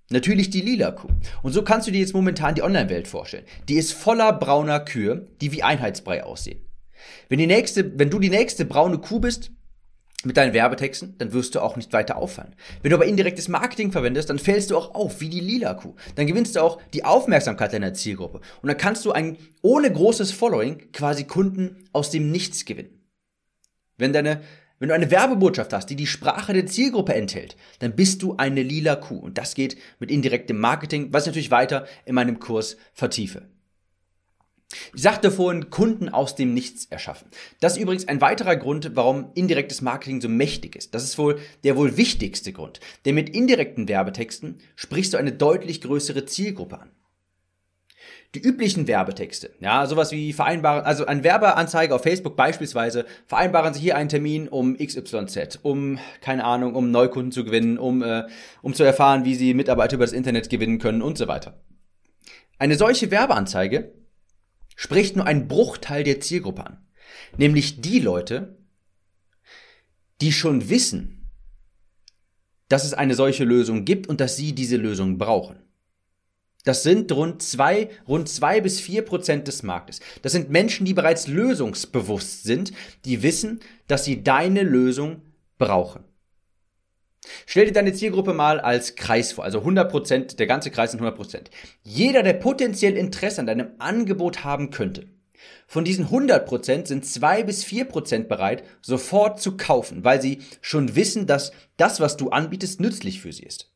Natürlich 0.10 0.50
die 0.50 0.60
lila 0.60 0.92
Kuh. 0.92 1.08
Und 1.42 1.54
so 1.54 1.64
kannst 1.64 1.88
du 1.88 1.92
dir 1.92 2.02
jetzt 2.02 2.14
momentan 2.14 2.56
die 2.56 2.64
Online-Welt 2.64 3.08
vorstellen. 3.08 3.46
Die 3.70 3.76
ist 3.76 3.94
voller 3.94 4.34
brauner 4.34 4.82
Kühe, 4.82 5.30
die 5.40 5.54
wie 5.54 5.64
Einheitsbrei 5.64 6.26
aussehen. 6.26 6.60
Wenn, 7.30 7.40
die 7.40 7.48
nächste, 7.48 7.98
wenn 7.98 8.10
du 8.10 8.20
die 8.20 8.30
nächste 8.30 8.66
braune 8.66 8.98
Kuh 8.98 9.22
bist, 9.22 9.52
mit 10.26 10.38
deinen 10.38 10.54
Werbetexten, 10.54 11.16
dann 11.18 11.34
wirst 11.34 11.56
du 11.56 11.62
auch 11.62 11.76
nicht 11.76 11.94
weiter 11.94 12.18
auffallen. 12.18 12.56
Wenn 12.82 12.92
du 12.92 12.96
aber 12.96 13.06
indirektes 13.06 13.48
Marketing 13.48 13.92
verwendest, 13.92 14.30
dann 14.30 14.40
fällst 14.40 14.72
du 14.72 14.78
auch 14.78 14.94
auf, 14.94 15.22
wie 15.22 15.30
die 15.30 15.40
lila 15.40 15.74
Kuh. 15.74 15.96
Dann 16.16 16.28
gewinnst 16.28 16.56
du 16.56 16.62
auch 16.62 16.82
die 16.94 17.06
Aufmerksamkeit 17.06 17.74
deiner 17.74 17.94
Zielgruppe. 17.94 18.42
Und 18.62 18.68
dann 18.68 18.78
kannst 18.78 19.06
du 19.06 19.12
ein, 19.12 19.38
ohne 19.62 19.92
großes 19.92 20.32
Following 20.32 20.92
quasi 20.92 21.24
Kunden 21.24 21.90
aus 21.92 22.12
dem 22.12 22.32
Nichts 22.32 22.66
gewinnen. 22.66 23.02
Wenn 23.98 24.14
deine, 24.14 24.42
wenn 24.80 24.90
du 24.90 24.96
eine 24.96 25.12
Werbebotschaft 25.12 25.74
hast, 25.74 25.88
die 25.88 25.96
die 25.96 26.08
Sprache 26.08 26.54
der 26.54 26.66
Zielgruppe 26.66 27.14
enthält, 27.14 27.56
dann 27.80 27.96
bist 27.96 28.22
du 28.22 28.36
eine 28.38 28.64
lila 28.64 28.96
Kuh. 28.96 29.20
Und 29.20 29.38
das 29.38 29.56
geht 29.56 29.78
mit 30.00 30.12
indirektem 30.12 30.58
Marketing, 30.58 31.14
was 31.14 31.24
ich 31.24 31.28
natürlich 31.28 31.52
weiter 31.52 31.86
in 32.06 32.16
meinem 32.16 32.40
Kurs 32.40 32.78
vertiefe. 32.94 33.44
Ich 34.96 35.02
sagte 35.02 35.32
vorhin, 35.32 35.70
Kunden 35.70 36.10
aus 36.10 36.36
dem 36.36 36.54
Nichts 36.54 36.86
erschaffen. 36.86 37.28
Das 37.60 37.74
ist 37.74 37.82
übrigens 37.82 38.08
ein 38.08 38.22
weiterer 38.22 38.56
Grund, 38.56 38.92
warum 38.96 39.32
indirektes 39.34 39.82
Marketing 39.82 40.22
so 40.22 40.30
mächtig 40.30 40.76
ist. 40.76 40.94
Das 40.94 41.04
ist 41.04 41.18
wohl 41.18 41.40
der 41.64 41.78
wohl 41.78 41.98
wichtigste 41.98 42.54
Grund. 42.54 42.80
Denn 43.06 43.16
mit 43.16 43.30
indirekten 43.30 43.88
Werbetexten 43.88 44.60
sprichst 44.76 45.14
du 45.14 45.18
eine 45.18 45.32
deutlich 45.32 45.82
größere 45.82 46.26
Zielgruppe 46.26 46.80
an. 46.80 46.92
Die 48.34 48.40
üblichen 48.40 48.88
Werbetexte, 48.88 49.52
ja, 49.60 49.86
sowas 49.86 50.14
wie 50.14 50.32
vereinbaren, 50.32 50.86
also 50.86 51.06
ein 51.06 51.26
Werbeanzeige 51.26 51.94
auf 51.94 52.04
Facebook 52.04 52.38
beispielsweise, 52.38 53.06
vereinbaren 53.28 53.74
Sie 53.74 53.82
hier 53.82 53.98
einen 53.98 54.08
Termin 54.08 54.48
um 54.48 54.78
XYZ, 54.78 55.60
um, 55.64 56.00
keine 56.22 56.46
Ahnung, 56.46 56.76
um 56.76 56.92
Neukunden 56.92 57.34
zu 57.34 57.44
gewinnen, 57.44 57.78
um, 57.78 58.02
äh, 58.02 58.24
um 58.62 58.74
zu 58.74 58.84
erfahren, 58.84 59.26
wie 59.26 59.36
Sie 59.36 59.54
Mitarbeiter 59.54 59.96
über 59.96 60.06
das 60.06 60.14
Internet 60.14 60.50
gewinnen 60.50 60.80
können 60.80 61.02
und 61.02 61.18
so 61.18 61.28
weiter 61.28 61.62
Eine 62.58 62.76
solche 62.76 63.12
Werbeanzeige 63.12 63.92
spricht 64.82 65.16
nur 65.16 65.28
einen 65.28 65.48
Bruchteil 65.48 66.04
der 66.04 66.22
Zielgruppe 66.22 66.66
an. 66.66 66.78
Nämlich 67.38 67.82
die 67.82 68.00
Leute, 68.00 68.58
die 70.22 70.32
schon 70.32 70.72
wissen, 70.72 71.30
dass 72.68 72.84
es 72.84 72.96
eine 72.96 73.14
solche 73.14 73.44
Lösung 73.44 73.86
gibt 73.86 74.08
und 74.08 74.20
dass 74.20 74.38
sie 74.38 74.54
diese 74.54 74.78
Lösung 74.78 75.20
brauchen. 75.20 75.58
Das 76.64 76.82
sind 76.82 77.12
rund 77.12 77.44
zwei, 77.44 77.92
rund 78.08 78.28
zwei 78.28 78.60
bis 78.60 78.80
vier 78.80 79.04
Prozent 79.04 79.48
des 79.48 79.62
Marktes. 79.62 80.00
Das 80.24 80.32
sind 80.32 80.50
Menschen, 80.50 80.84
die 80.84 80.96
bereits 80.96 81.28
lösungsbewusst 81.28 82.44
sind, 82.44 82.72
die 83.06 83.22
wissen, 83.22 83.60
dass 83.86 84.04
sie 84.04 84.24
deine 84.24 84.64
Lösung 84.64 85.22
brauchen. 85.60 86.06
Stell 87.46 87.66
dir 87.66 87.74
deine 87.74 87.94
Zielgruppe 87.94 88.34
mal 88.34 88.60
als 88.60 88.96
Kreis 88.96 89.32
vor, 89.34 89.44
also 89.44 89.60
100 89.60 89.92
Prozent, 89.92 90.40
der 90.40 90.48
ganze 90.48 90.72
Kreis 90.72 90.92
sind 90.92 91.00
100 91.00 91.16
Prozent. 91.16 91.52
Jeder, 91.84 92.24
der 92.24 92.34
potenziell 92.34 92.98
Interesse 92.98 93.42
an 93.42 93.48
deinem 93.48 93.72
Angebot 93.78 94.44
haben 94.44 94.72
könnte, 94.72 95.08
von 95.68 95.86
diesen 95.86 96.06
100 96.06 96.46
Prozent 96.46 96.88
sind 96.88 97.06
zwei 97.06 97.44
bis 97.44 97.64
vier 97.64 97.86
Prozent 97.86 98.28
bereit, 98.28 98.64
sofort 98.82 99.40
zu 99.42 99.58
kaufen, 99.58 100.04
weil 100.04 100.22
sie 100.22 100.40
schon 100.62 100.96
wissen, 100.96 101.28
dass 101.28 101.52
das, 101.78 102.00
was 102.00 102.18
du 102.18 102.30
anbietest, 102.30 102.80
nützlich 102.80 103.22
für 103.22 103.32
sie 103.32 103.44
ist. 103.44 103.72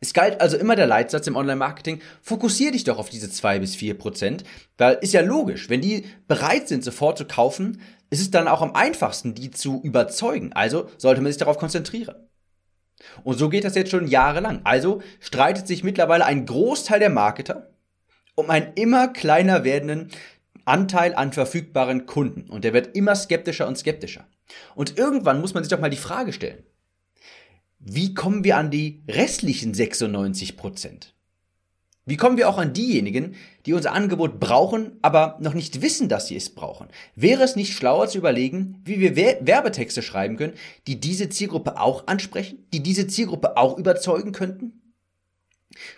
Es 0.00 0.12
galt 0.12 0.42
also 0.42 0.58
immer 0.58 0.76
der 0.76 0.86
Leitsatz 0.86 1.26
im 1.26 1.36
Online-Marketing, 1.36 2.00
fokussier 2.20 2.72
dich 2.72 2.84
doch 2.84 2.98
auf 2.98 3.08
diese 3.08 3.30
zwei 3.30 3.58
bis 3.58 3.74
vier 3.74 3.96
Prozent, 3.96 4.44
weil 4.76 4.98
ist 5.00 5.14
ja 5.14 5.22
logisch, 5.22 5.70
wenn 5.70 5.80
die 5.80 6.04
bereit 6.28 6.68
sind, 6.68 6.84
sofort 6.84 7.16
zu 7.16 7.24
kaufen, 7.24 7.80
ist 8.10 8.20
es 8.20 8.30
dann 8.30 8.48
auch 8.48 8.62
am 8.62 8.74
einfachsten, 8.74 9.34
die 9.34 9.50
zu 9.50 9.80
überzeugen. 9.82 10.52
Also 10.52 10.88
sollte 10.98 11.20
man 11.20 11.32
sich 11.32 11.38
darauf 11.38 11.58
konzentrieren. 11.58 12.16
Und 13.22 13.38
so 13.38 13.48
geht 13.48 13.64
das 13.64 13.74
jetzt 13.74 13.90
schon 13.90 14.06
jahrelang. 14.06 14.60
Also 14.64 15.02
streitet 15.20 15.66
sich 15.66 15.84
mittlerweile 15.84 16.24
ein 16.24 16.46
Großteil 16.46 17.00
der 17.00 17.10
Marketer 17.10 17.70
um 18.34 18.50
einen 18.50 18.72
immer 18.74 19.08
kleiner 19.08 19.64
werdenden 19.64 20.10
Anteil 20.64 21.14
an 21.14 21.32
verfügbaren 21.32 22.06
Kunden. 22.06 22.50
Und 22.50 22.64
der 22.64 22.72
wird 22.72 22.96
immer 22.96 23.14
skeptischer 23.14 23.68
und 23.68 23.78
skeptischer. 23.78 24.26
Und 24.74 24.98
irgendwann 24.98 25.40
muss 25.40 25.54
man 25.54 25.62
sich 25.62 25.70
doch 25.70 25.80
mal 25.80 25.90
die 25.90 25.96
Frage 25.96 26.32
stellen, 26.32 26.64
wie 27.78 28.14
kommen 28.14 28.44
wir 28.44 28.56
an 28.56 28.70
die 28.70 29.02
restlichen 29.08 29.74
96 29.74 30.56
Prozent? 30.56 31.13
Wie 32.06 32.16
kommen 32.16 32.36
wir 32.36 32.50
auch 32.50 32.58
an 32.58 32.74
diejenigen, 32.74 33.34
die 33.64 33.72
unser 33.72 33.92
Angebot 33.92 34.38
brauchen, 34.38 34.92
aber 35.00 35.38
noch 35.40 35.54
nicht 35.54 35.80
wissen, 35.80 36.10
dass 36.10 36.26
sie 36.28 36.36
es 36.36 36.50
brauchen? 36.50 36.88
Wäre 37.16 37.42
es 37.42 37.56
nicht 37.56 37.72
schlauer 37.72 38.08
zu 38.08 38.18
überlegen, 38.18 38.82
wie 38.84 39.00
wir 39.00 39.16
Werbetexte 39.16 40.02
schreiben 40.02 40.36
können, 40.36 40.52
die 40.86 41.00
diese 41.00 41.30
Zielgruppe 41.30 41.80
auch 41.80 42.06
ansprechen, 42.06 42.66
die 42.74 42.82
diese 42.82 43.06
Zielgruppe 43.06 43.56
auch 43.56 43.78
überzeugen 43.78 44.32
könnten? 44.32 44.83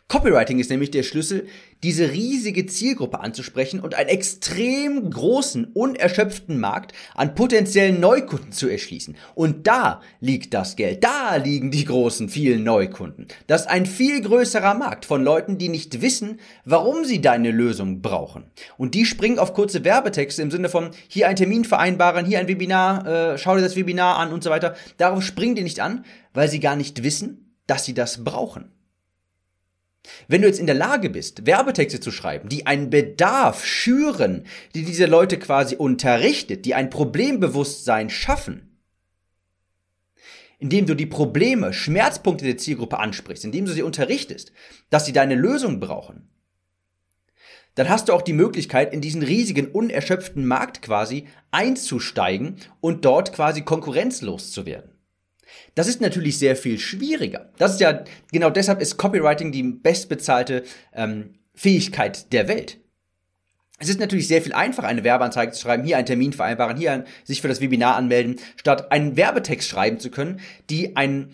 Copywriting 0.09 0.59
ist 0.59 0.71
nämlich 0.71 0.91
der 0.91 1.03
Schlüssel, 1.03 1.47
diese 1.83 2.11
riesige 2.11 2.67
Zielgruppe 2.67 3.21
anzusprechen 3.21 3.81
und 3.81 3.95
einen 3.95 4.09
extrem 4.09 5.11
großen, 5.11 5.65
unerschöpften 5.75 6.59
Markt 6.59 6.93
an 7.15 7.35
potenziellen 7.35 8.01
Neukunden 8.01 8.53
zu 8.53 8.69
erschließen. 8.69 9.17
Und 9.35 9.67
da 9.67 10.01
liegt 10.21 10.55
das 10.55 10.77
Geld, 10.77 11.05
da 11.05 11.37
liegen 11.37 11.71
die 11.71 11.85
großen, 11.85 12.29
vielen 12.29 12.65
Neukunden. 12.65 13.27
Das 13.47 13.63
ist 13.63 13.67
ein 13.67 13.85
viel 13.85 14.23
größerer 14.23 14.75
Markt 14.75 15.05
von 15.05 15.23
Leuten, 15.23 15.59
die 15.59 15.69
nicht 15.69 16.01
wissen, 16.01 16.41
warum 16.65 17.05
sie 17.05 17.21
deine 17.21 17.51
Lösung 17.51 18.01
brauchen. 18.01 18.45
Und 18.79 18.95
die 18.95 19.05
springen 19.05 19.39
auf 19.39 19.53
kurze 19.53 19.85
Werbetexte 19.85 20.41
im 20.41 20.51
Sinne 20.51 20.69
von 20.69 20.91
hier 21.09 21.29
ein 21.29 21.37
Termin 21.37 21.65
vereinbaren, 21.65 22.25
hier 22.25 22.39
ein 22.39 22.49
Webinar, 22.49 23.07
äh, 23.07 23.39
schau 23.39 23.57
dir 23.57 23.63
das 23.63 23.77
Webinar 23.77 24.19
an 24.19 24.33
und 24.33 24.43
so 24.43 24.51
weiter. 24.51 24.77
Darauf 24.97 25.23
springen 25.23 25.57
die 25.57 25.63
nicht 25.63 25.81
an, 25.81 26.05
weil 26.33 26.49
sie 26.49 26.61
gar 26.61 26.77
nicht 26.77 27.03
wissen, 27.03 27.55
dass 27.67 27.85
sie 27.85 27.95
das 27.95 28.25
brauchen. 28.25 28.76
Wenn 30.29 30.43
du 30.43 30.49
jetzt 30.49 30.61
in 30.61 30.67
der 30.67 30.75
Lage 30.75 31.11
bist, 31.11 31.47
Werbetexte 31.47 32.01
zu 32.01 32.11
schreiben, 32.11 32.49
die 32.49 32.67
einen 32.67 32.91
Bedarf 32.91 33.65
schüren, 33.65 34.45
die 34.75 34.85
diese 34.85 35.07
Leute 35.07 35.39
quasi 35.39 35.77
unterrichtet, 35.77 36.65
die 36.65 36.75
ein 36.75 36.91
Problembewusstsein 36.91 38.11
schaffen, 38.11 38.79
indem 40.59 40.87
du 40.87 40.95
die 40.95 41.07
Probleme, 41.07 41.73
Schmerzpunkte 41.73 42.45
der 42.45 42.57
Zielgruppe 42.57 42.99
ansprichst, 42.99 43.45
indem 43.45 43.67
du 43.67 43.73
sie 43.73 43.83
unterrichtest, 43.83 44.53
dass 44.91 45.05
sie 45.05 45.13
deine 45.13 45.35
Lösung 45.35 45.81
brauchen, 45.81 46.29
dann 47.77 47.91
hast 47.91 48.09
du 48.09 48.15
auch 48.15 48.23
die 48.23 48.33
Möglichkeit, 48.33 48.95
in 48.95 49.03
diesen 49.03 49.23
riesigen, 49.23 49.69
unerschöpften 49.69 50.47
Markt 50.47 50.81
quasi 50.81 51.27
einzusteigen 51.51 52.57
und 52.81 53.05
dort 53.05 53.35
quasi 53.35 53.63
konkurrenzlos 53.63 54.51
zu 54.51 54.65
werden. 54.65 54.96
Das 55.75 55.89
ist 55.89 56.01
natürlich 56.01 56.39
sehr 56.39 56.57
viel 56.57 56.79
schwieriger. 56.79 57.51
Das 57.59 57.73
ist 57.73 57.81
ja, 57.81 58.05
genau 58.33 58.51
deshalb 58.51 58.81
ist 58.81 58.97
Copywriting 58.97 59.53
die 59.53 59.63
bestbezahlte 59.63 60.65
ähm, 60.93 61.35
Fähigkeit 61.55 62.33
der 62.33 62.49
Welt. 62.49 62.79
Es 63.79 63.91
ist 63.91 64.01
natürlich 64.01 64.27
sehr 64.27 64.41
viel 64.41 64.55
einfacher, 64.55 64.89
eine 64.89 65.05
Werbeanzeige 65.05 65.53
zu 65.53 65.61
schreiben, 65.61 65.85
hier 65.85 65.99
einen 65.99 66.07
Termin 66.07 66.33
vereinbaren, 66.33 66.79
hier 66.79 67.05
sich 67.25 67.43
für 67.43 67.49
das 67.49 67.61
Webinar 67.61 67.97
anmelden, 67.97 68.37
statt 68.57 68.91
einen 68.91 69.17
Werbetext 69.17 69.69
schreiben 69.69 70.01
zu 70.01 70.11
können, 70.11 70.41
die 70.71 70.97
einen 70.97 71.33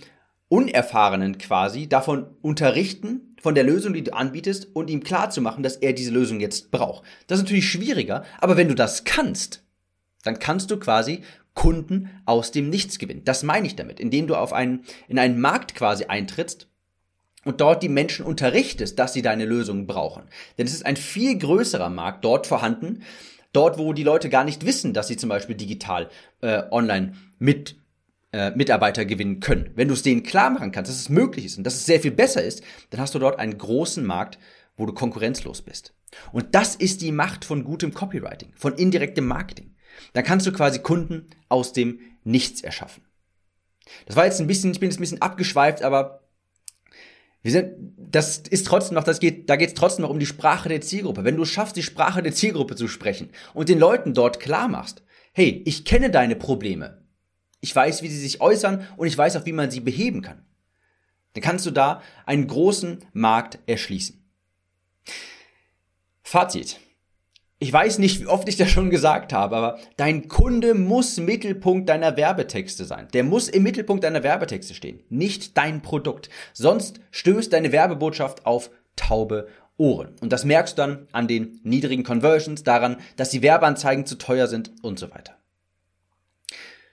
Unerfahrenen 0.49 1.39
quasi 1.39 1.89
davon 1.89 2.27
unterrichten, 2.43 3.37
von 3.41 3.55
der 3.55 3.65
Lösung, 3.65 3.93
die 3.93 4.05
du 4.05 4.13
anbietest, 4.15 4.69
und 4.75 4.91
ihm 4.91 5.03
klar 5.03 5.31
zu 5.31 5.41
machen, 5.41 5.63
dass 5.63 5.77
er 5.77 5.93
diese 5.93 6.13
Lösung 6.13 6.41
jetzt 6.41 6.71
braucht. 6.71 7.05
Das 7.27 7.39
ist 7.39 7.45
natürlich 7.45 7.69
schwieriger, 7.69 8.25
aber 8.41 8.57
wenn 8.57 8.69
du 8.69 8.75
das 8.75 9.05
kannst, 9.05 9.65
dann 10.23 10.39
kannst 10.39 10.71
du 10.71 10.79
quasi 10.79 11.23
Kunden 11.55 12.11
aus 12.25 12.51
dem 12.51 12.71
Nichts 12.71 12.99
gewinnen. 12.99 13.25
Das 13.25 13.43
meine 13.43 13.67
ich 13.67 13.77
damit, 13.77 14.01
indem 14.01 14.27
du 14.27 14.35
auf 14.35 14.53
einen, 14.53 14.85
in 15.09 15.19
einen 15.19 15.41
Markt 15.41 15.75
quasi 15.75 16.05
eintrittst 16.05 16.69
und 17.45 17.61
dort 17.61 17.83
die 17.83 17.89
Menschen 17.89 18.25
unterrichtest, 18.25 18.99
dass 18.99 19.13
sie 19.13 19.23
deine 19.23 19.45
Lösungen 19.45 19.87
brauchen. 19.87 20.25
Denn 20.59 20.67
es 20.67 20.75
ist 20.75 20.87
ein 20.87 20.97
viel 20.97 21.37
größerer 21.39 21.91
Markt 21.91 22.25
dort 22.25 22.47
vorhanden, 22.47 23.03
dort 23.53 23.79
wo 23.79 23.93
die 23.93 24.05
Leute 24.05 24.29
gar 24.29 24.45
nicht 24.45 24.65
wissen, 24.65 24.95
dass 24.95 25.09
sie 25.09 25.17
zum 25.17 25.29
Beispiel 25.29 25.57
digital 25.57 26.09
äh, 26.41 26.63
online 26.71 27.15
mit 27.39 27.77
äh, 28.33 28.51
Mitarbeiter 28.53 29.05
gewinnen 29.05 29.41
können. 29.41 29.71
Wenn 29.75 29.89
du 29.89 29.95
es 29.95 30.03
denen 30.03 30.23
klar 30.23 30.51
machen 30.51 30.73
kannst, 30.73 30.91
dass 30.91 30.99
es 30.99 31.09
möglich 31.09 31.45
ist 31.45 31.59
und 31.59 31.65
dass 31.65 31.75
es 31.75 31.87
sehr 31.87 32.01
viel 32.01 32.13
besser 32.13 32.43
ist, 32.43 32.63
dann 32.91 33.01
hast 33.01 33.15
du 33.15 33.19
dort 33.19 33.39
einen 33.39 33.59
großen 33.59 34.05
Markt, 34.05 34.39
wo 34.77 34.87
du 34.87 34.95
konkurrenzlos 34.95 35.63
bist. 35.63 35.95
Und 36.33 36.55
das 36.55 36.75
ist 36.75 37.03
die 37.03 37.13
Macht 37.13 37.45
von 37.45 37.65
gutem 37.65 37.93
Copywriting, 37.93 38.53
von 38.55 38.75
indirektem 38.75 39.27
Marketing. 39.27 39.72
Dann 40.13 40.25
kannst 40.25 40.47
du 40.47 40.53
quasi 40.53 40.81
Kunden 40.81 41.31
aus 41.49 41.73
dem 41.73 42.01
Nichts 42.25 42.61
erschaffen. 42.61 43.05
Das 44.07 44.17
war 44.17 44.25
jetzt 44.25 44.41
ein 44.41 44.47
bisschen, 44.47 44.73
ich 44.73 44.81
bin 44.81 44.91
jetzt 44.91 44.99
ein 44.99 45.03
bisschen 45.03 45.23
abgeschweift, 45.23 45.83
aber 45.83 46.23
wir 47.43 47.51
sind, 47.51 47.75
das 47.99 48.39
ist 48.39 48.67
trotzdem 48.67 48.95
noch, 48.95 49.05
das 49.05 49.19
geht, 49.19 49.51
da 49.51 49.57
geht 49.57 49.71
es 49.71 49.75
trotzdem 49.75 50.03
noch 50.03 50.11
um 50.11 50.21
die 50.21 50.27
Sprache 50.27 50.69
der 50.69 50.81
Zielgruppe. 50.81 51.25
Wenn 51.25 51.37
du 51.37 51.45
schaffst, 51.45 51.77
die 51.77 51.83
Sprache 51.83 52.23
der 52.23 52.33
Zielgruppe 52.33 52.77
zu 52.77 52.87
sprechen 52.87 53.31
und 53.53 53.69
den 53.69 53.81
Leuten 53.81 54.15
dort 54.15 54.39
klar 54.39 54.69
machst, 54.69 55.03
hey, 55.33 55.63
ich 55.67 55.85
kenne 55.85 56.11
deine 56.11 56.37
Probleme. 56.37 57.03
Ich 57.61 57.75
weiß, 57.75 58.03
wie 58.03 58.09
sie 58.09 58.19
sich 58.19 58.41
äußern 58.41 58.87
und 58.97 59.09
ich 59.09 59.19
weiß 59.19 59.37
auch, 59.37 59.47
wie 59.47 59.53
man 59.53 59.71
sie 59.71 59.81
beheben 59.81 60.23
kann. 60.23 60.45
Dann 61.35 61.43
kannst 61.43 61.67
du 61.67 61.71
da 61.71 62.03
einen 62.27 62.47
großen 62.47 63.05
Markt 63.13 63.59
erschließen. 63.67 64.23
Fazit. 66.23 66.79
Ich 67.63 67.73
weiß 67.73 68.01
nicht, 68.01 68.21
wie 68.21 68.27
oft 68.27 68.49
ich 68.49 68.57
das 68.57 68.71
schon 68.71 68.91
gesagt 68.91 69.33
habe, 69.33 69.55
aber 69.55 69.79
dein 69.97 70.27
Kunde 70.27 70.75
muss 70.75 71.19
Mittelpunkt 71.19 71.89
deiner 71.89 72.17
Werbetexte 72.17 72.85
sein. 72.85 73.07
Der 73.13 73.23
muss 73.23 73.49
im 73.49 73.63
Mittelpunkt 73.63 74.03
deiner 74.03 74.25
Werbetexte 74.25 74.75
stehen, 74.75 75.05
nicht 75.11 75.57
dein 75.57 75.81
Produkt. 75.81 76.29
Sonst 76.53 76.99
stößt 77.13 77.53
deine 77.53 77.71
Werbebotschaft 77.71 78.47
auf 78.47 78.73
taube 78.97 79.47
Ohren. 79.77 80.17
Und 80.21 80.33
das 80.33 80.45
merkst 80.45 80.77
du 80.77 80.83
dann 80.83 81.07
an 81.13 81.29
den 81.29 81.61
niedrigen 81.63 82.03
Conversions, 82.03 82.65
daran, 82.65 82.97
dass 83.15 83.31
die 83.31 83.43
Werbeanzeigen 83.43 84.07
zu 84.07 84.17
teuer 84.17 84.49
sind 84.49 84.73
und 84.83 84.99
so 84.99 85.13
weiter. 85.13 85.37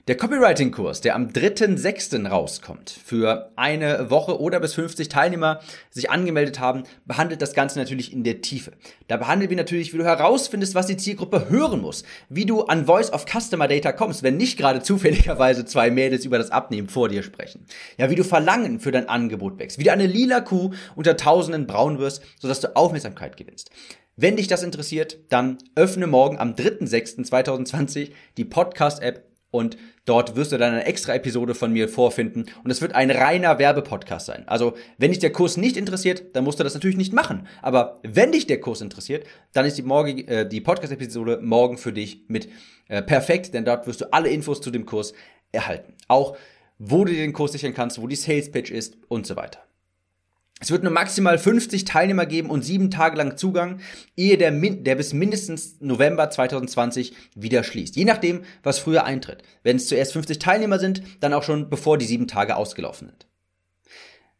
Der 0.10 0.18
Copywriting-Kurs, 0.18 1.02
der 1.02 1.14
am 1.14 1.28
3.6. 1.28 2.28
rauskommt, 2.28 2.90
für 2.90 3.52
eine 3.56 4.10
Woche 4.10 4.42
oder 4.42 4.60
bis 4.60 4.74
50 4.74 5.08
Teilnehmer 5.08 5.60
sich 5.92 6.10
angemeldet 6.10 6.60
haben, 6.60 6.82
behandelt 7.06 7.44
das 7.44 7.54
Ganze 7.54 7.78
natürlich 7.78 8.12
in 8.12 8.24
der 8.24 8.42
Tiefe. 8.42 8.72
Da 9.08 9.18
behandeln 9.18 9.52
wir 9.52 9.58
natürlich, 9.58 9.94
wie 9.94 10.00
du 10.00 10.04
herausfindest, 10.04 10.74
was 10.74 10.88
die 10.88 10.98
Zielgruppe 10.98 11.52
hören 11.52 11.82
muss, 11.82 12.06
wie 12.28 12.48
du 12.48 12.64
an 12.64 12.88
Voice 12.88 13.14
of 13.14 13.28
Customer 13.28 13.68
Data 13.68 13.92
kommst, 13.92 14.24
wenn 14.24 14.36
nicht 14.36 14.58
gerade 14.58 14.82
zufälligerweise 14.82 15.64
zwei 15.66 15.92
Mädels 15.92 16.26
über 16.26 16.40
das 16.40 16.50
Abnehmen 16.50 16.90
vor 16.90 17.08
dir 17.08 17.22
sprechen. 17.22 17.68
Ja, 18.00 18.10
wie 18.10 18.16
du 18.16 18.24
Verlangen 18.24 18.80
für 18.80 18.92
dein 18.92 19.10
Angebot 19.10 19.60
wächst, 19.60 19.78
wie 19.78 19.84
du 19.84 19.92
eine 19.92 20.08
lila 20.08 20.42
Kuh 20.42 20.72
unter 20.96 21.18
Tausenden 21.18 21.68
braun 21.68 22.00
wirst, 22.00 22.24
sodass 22.40 22.62
du 22.62 22.76
Aufmerksamkeit 22.76 23.38
gewinnst. 23.38 23.70
Wenn 24.16 24.38
dich 24.38 24.48
das 24.48 24.64
interessiert, 24.64 25.20
dann 25.30 25.60
öffne 25.76 26.08
morgen 26.08 26.40
am 26.40 26.54
3.6.2020 26.54 28.10
die 28.38 28.44
Podcast-App 28.44 29.29
und 29.52 29.78
dort 30.06 30.36
wirst 30.36 30.52
du 30.52 30.58
dann 30.58 30.74
eine 30.74 30.86
extra 30.86 31.14
Episode 31.14 31.56
von 31.56 31.72
mir 31.72 31.90
vorfinden 31.90 32.46
und 32.64 32.72
es 32.72 32.82
wird 32.82 32.94
ein 32.96 33.12
reiner 33.12 33.60
Werbepodcast 33.60 34.26
sein. 34.26 34.44
Also, 34.48 34.74
wenn 34.98 35.12
dich 35.12 35.20
der 35.20 35.32
Kurs 35.32 35.58
nicht 35.58 35.78
interessiert, 35.78 36.36
dann 36.36 36.44
musst 36.44 36.60
du 36.60 36.64
das 36.64 36.74
natürlich 36.74 36.98
nicht 36.98 37.14
machen. 37.14 37.48
Aber 37.62 38.00
wenn 38.04 38.32
dich 38.32 38.48
der 38.48 38.60
Kurs 38.60 38.82
interessiert, 38.82 39.26
dann 39.54 39.66
ist 39.66 39.78
die, 39.78 39.84
morgen, 39.84 40.28
äh, 40.28 40.48
die 40.48 40.62
Podcast-Episode 40.62 41.40
morgen 41.42 41.78
für 41.78 41.94
dich 41.94 42.26
mit 42.28 42.50
äh, 42.88 43.02
perfekt, 43.02 43.54
denn 43.54 43.66
dort 43.66 43.88
wirst 43.88 44.02
du 44.02 44.14
alle 44.14 44.30
Infos 44.30 44.62
zu 44.62 44.72
dem 44.72 44.86
Kurs 44.86 45.14
erhalten. 45.52 45.94
Auch 46.08 46.38
wo 46.80 47.04
du 47.06 47.14
den 47.14 47.34
Kurs 47.34 47.52
sichern 47.52 47.74
kannst, 47.74 48.02
wo 48.02 48.08
die 48.08 48.16
Sales 48.16 48.52
Pitch 48.52 48.72
ist 48.72 48.98
und 49.10 49.28
so 49.28 49.36
weiter. 49.36 49.69
Es 50.62 50.72
wird 50.72 50.84
nur 50.84 50.92
maximal 50.92 51.38
50 51.38 51.86
Teilnehmer 51.86 52.26
geben 52.26 52.50
und 52.50 52.64
sieben 52.64 52.92
Tage 52.92 53.16
lang 53.16 53.38
Zugang, 53.38 53.80
ehe 54.18 54.38
der, 54.38 54.52
der 54.52 54.96
bis 54.96 55.14
mindestens 55.14 55.78
November 55.80 56.30
2020 56.30 57.14
wieder 57.34 57.64
schließt. 57.64 57.96
Je 57.96 58.04
nachdem, 58.04 58.42
was 58.62 58.78
früher 58.78 59.06
eintritt. 59.06 59.42
Wenn 59.64 59.78
es 59.78 59.88
zuerst 59.88 60.12
50 60.12 60.38
Teilnehmer 60.38 60.78
sind, 60.78 61.02
dann 61.22 61.34
auch 61.34 61.44
schon 61.44 61.70
bevor 61.70 61.98
die 61.98 62.06
sieben 62.06 62.28
Tage 62.28 62.58
ausgelaufen 62.58 63.08
sind. 63.08 63.26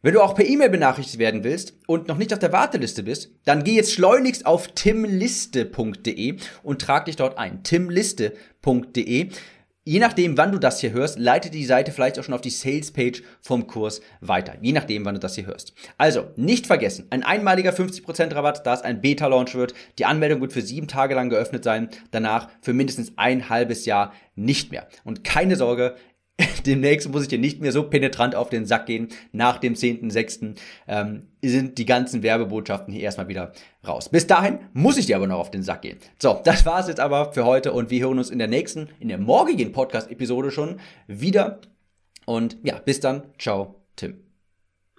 Wenn 0.02 0.14
du 0.14 0.20
auch 0.20 0.34
per 0.34 0.46
E-Mail 0.46 0.70
benachrichtigt 0.70 1.18
werden 1.18 1.42
willst 1.42 1.74
und 1.86 2.08
noch 2.08 2.16
nicht 2.18 2.32
auf 2.32 2.38
der 2.38 2.52
Warteliste 2.52 3.02
bist, 3.02 3.30
dann 3.44 3.64
geh 3.64 3.74
jetzt 3.74 3.92
schleunigst 3.92 4.44
auf 4.44 4.68
timliste.de 4.68 6.36
und 6.62 6.82
trag 6.82 7.06
dich 7.06 7.16
dort 7.16 7.38
ein. 7.38 7.62
timliste.de. 7.62 9.30
Je 9.84 9.98
nachdem, 9.98 10.36
wann 10.36 10.52
du 10.52 10.58
das 10.58 10.80
hier 10.80 10.92
hörst, 10.92 11.18
leitet 11.18 11.54
die 11.54 11.64
Seite 11.64 11.90
vielleicht 11.90 12.18
auch 12.18 12.22
schon 12.22 12.34
auf 12.34 12.42
die 12.42 12.50
Sales-Page 12.50 13.22
vom 13.40 13.66
Kurs 13.66 14.02
weiter. 14.20 14.56
Je 14.60 14.72
nachdem, 14.72 15.06
wann 15.06 15.14
du 15.14 15.20
das 15.20 15.36
hier 15.36 15.46
hörst. 15.46 15.72
Also, 15.96 16.28
nicht 16.36 16.66
vergessen, 16.66 17.06
ein 17.08 17.22
einmaliger 17.22 17.72
50% 17.72 18.34
Rabatt, 18.34 18.66
da 18.66 18.74
es 18.74 18.82
ein 18.82 19.00
Beta-Launch 19.00 19.54
wird. 19.54 19.72
Die 19.98 20.04
Anmeldung 20.04 20.42
wird 20.42 20.52
für 20.52 20.60
sieben 20.60 20.86
Tage 20.86 21.14
lang 21.14 21.30
geöffnet 21.30 21.64
sein, 21.64 21.88
danach 22.10 22.50
für 22.60 22.74
mindestens 22.74 23.14
ein 23.16 23.48
halbes 23.48 23.86
Jahr 23.86 24.12
nicht 24.34 24.70
mehr. 24.70 24.86
Und 25.04 25.24
keine 25.24 25.56
Sorge, 25.56 25.96
demnächst 26.66 27.10
muss 27.10 27.22
ich 27.22 27.28
dir 27.28 27.38
nicht 27.38 27.60
mehr 27.60 27.72
so 27.72 27.84
penetrant 27.84 28.34
auf 28.34 28.48
den 28.48 28.66
Sack 28.66 28.86
gehen. 28.86 29.08
Nach 29.32 29.58
dem 29.58 29.74
10.6. 29.74 30.54
Ähm, 30.88 31.22
sind 31.42 31.78
die 31.78 31.86
ganzen 31.86 32.22
Werbebotschaften 32.22 32.92
hier 32.92 33.02
erstmal 33.02 33.28
wieder 33.28 33.52
raus. 33.86 34.08
Bis 34.08 34.26
dahin 34.26 34.58
muss 34.72 34.98
ich 34.98 35.06
dir 35.06 35.16
aber 35.16 35.26
noch 35.26 35.38
auf 35.38 35.50
den 35.50 35.62
Sack 35.62 35.82
gehen. 35.82 35.98
So, 36.18 36.40
das 36.44 36.66
war's 36.66 36.88
jetzt 36.88 37.00
aber 37.00 37.32
für 37.32 37.44
heute 37.44 37.72
und 37.72 37.90
wir 37.90 38.00
hören 38.04 38.18
uns 38.18 38.30
in 38.30 38.38
der 38.38 38.48
nächsten, 38.48 38.88
in 38.98 39.08
der 39.08 39.18
morgigen 39.18 39.72
Podcast-Episode 39.72 40.50
schon 40.50 40.80
wieder. 41.06 41.60
Und 42.26 42.58
ja, 42.62 42.78
bis 42.78 43.00
dann. 43.00 43.22
Ciao, 43.38 43.82
Tim. 43.96 44.29